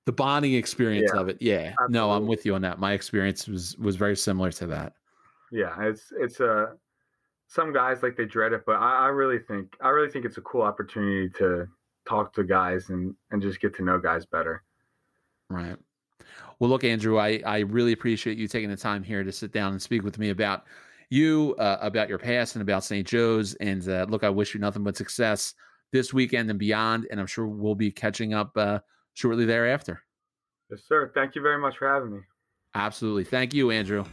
The 0.06 0.12
bonding 0.12 0.54
experience 0.54 1.10
Yeah, 1.12 1.20
of 1.20 1.28
it. 1.28 1.38
Yeah. 1.40 1.74
No, 1.88 2.12
I'm 2.12 2.26
with 2.26 2.46
you 2.46 2.54
on 2.54 2.62
that. 2.62 2.78
My 2.78 2.92
experience 2.92 3.48
was 3.48 3.76
was 3.76 3.96
very 3.96 4.16
similar 4.16 4.52
to 4.52 4.66
that. 4.68 4.94
Yeah, 5.50 5.74
it's 5.82 6.12
it's 6.18 6.40
a 6.40 6.74
some 7.48 7.72
guys 7.72 8.02
like 8.02 8.16
they 8.16 8.24
dread 8.24 8.52
it, 8.52 8.64
but 8.66 8.76
I, 8.76 9.04
I 9.04 9.08
really 9.08 9.38
think 9.38 9.76
I 9.80 9.88
really 9.88 10.10
think 10.10 10.24
it's 10.24 10.38
a 10.38 10.42
cool 10.42 10.62
opportunity 10.62 11.28
to 11.38 11.68
talk 12.08 12.32
to 12.34 12.44
guys 12.44 12.90
and 12.90 13.14
and 13.30 13.42
just 13.42 13.60
get 13.60 13.74
to 13.76 13.84
know 13.84 13.98
guys 13.98 14.26
better. 14.26 14.62
Right. 15.50 15.76
Well, 16.58 16.70
look, 16.70 16.84
Andrew, 16.84 17.18
I, 17.18 17.42
I 17.44 17.58
really 17.60 17.92
appreciate 17.92 18.38
you 18.38 18.48
taking 18.48 18.70
the 18.70 18.76
time 18.76 19.02
here 19.02 19.22
to 19.22 19.32
sit 19.32 19.52
down 19.52 19.72
and 19.72 19.82
speak 19.82 20.02
with 20.02 20.18
me 20.18 20.30
about 20.30 20.64
you, 21.10 21.54
uh, 21.58 21.78
about 21.80 22.08
your 22.08 22.18
past, 22.18 22.56
and 22.56 22.62
about 22.62 22.84
St. 22.84 23.06
Joe's. 23.06 23.54
And 23.54 23.86
uh, 23.88 24.06
look, 24.08 24.24
I 24.24 24.30
wish 24.30 24.54
you 24.54 24.60
nothing 24.60 24.82
but 24.82 24.96
success 24.96 25.54
this 25.92 26.14
weekend 26.14 26.48
and 26.50 26.58
beyond. 26.58 27.06
And 27.10 27.20
I'm 27.20 27.26
sure 27.26 27.46
we'll 27.46 27.74
be 27.74 27.90
catching 27.90 28.32
up 28.32 28.56
uh, 28.56 28.80
shortly 29.14 29.44
thereafter. 29.44 30.02
Yes, 30.70 30.80
sir. 30.88 31.12
Thank 31.14 31.34
you 31.34 31.42
very 31.42 31.58
much 31.58 31.76
for 31.76 31.88
having 31.88 32.12
me. 32.12 32.20
Absolutely. 32.74 33.24
Thank 33.24 33.54
you, 33.54 33.70
Andrew. 33.70 34.04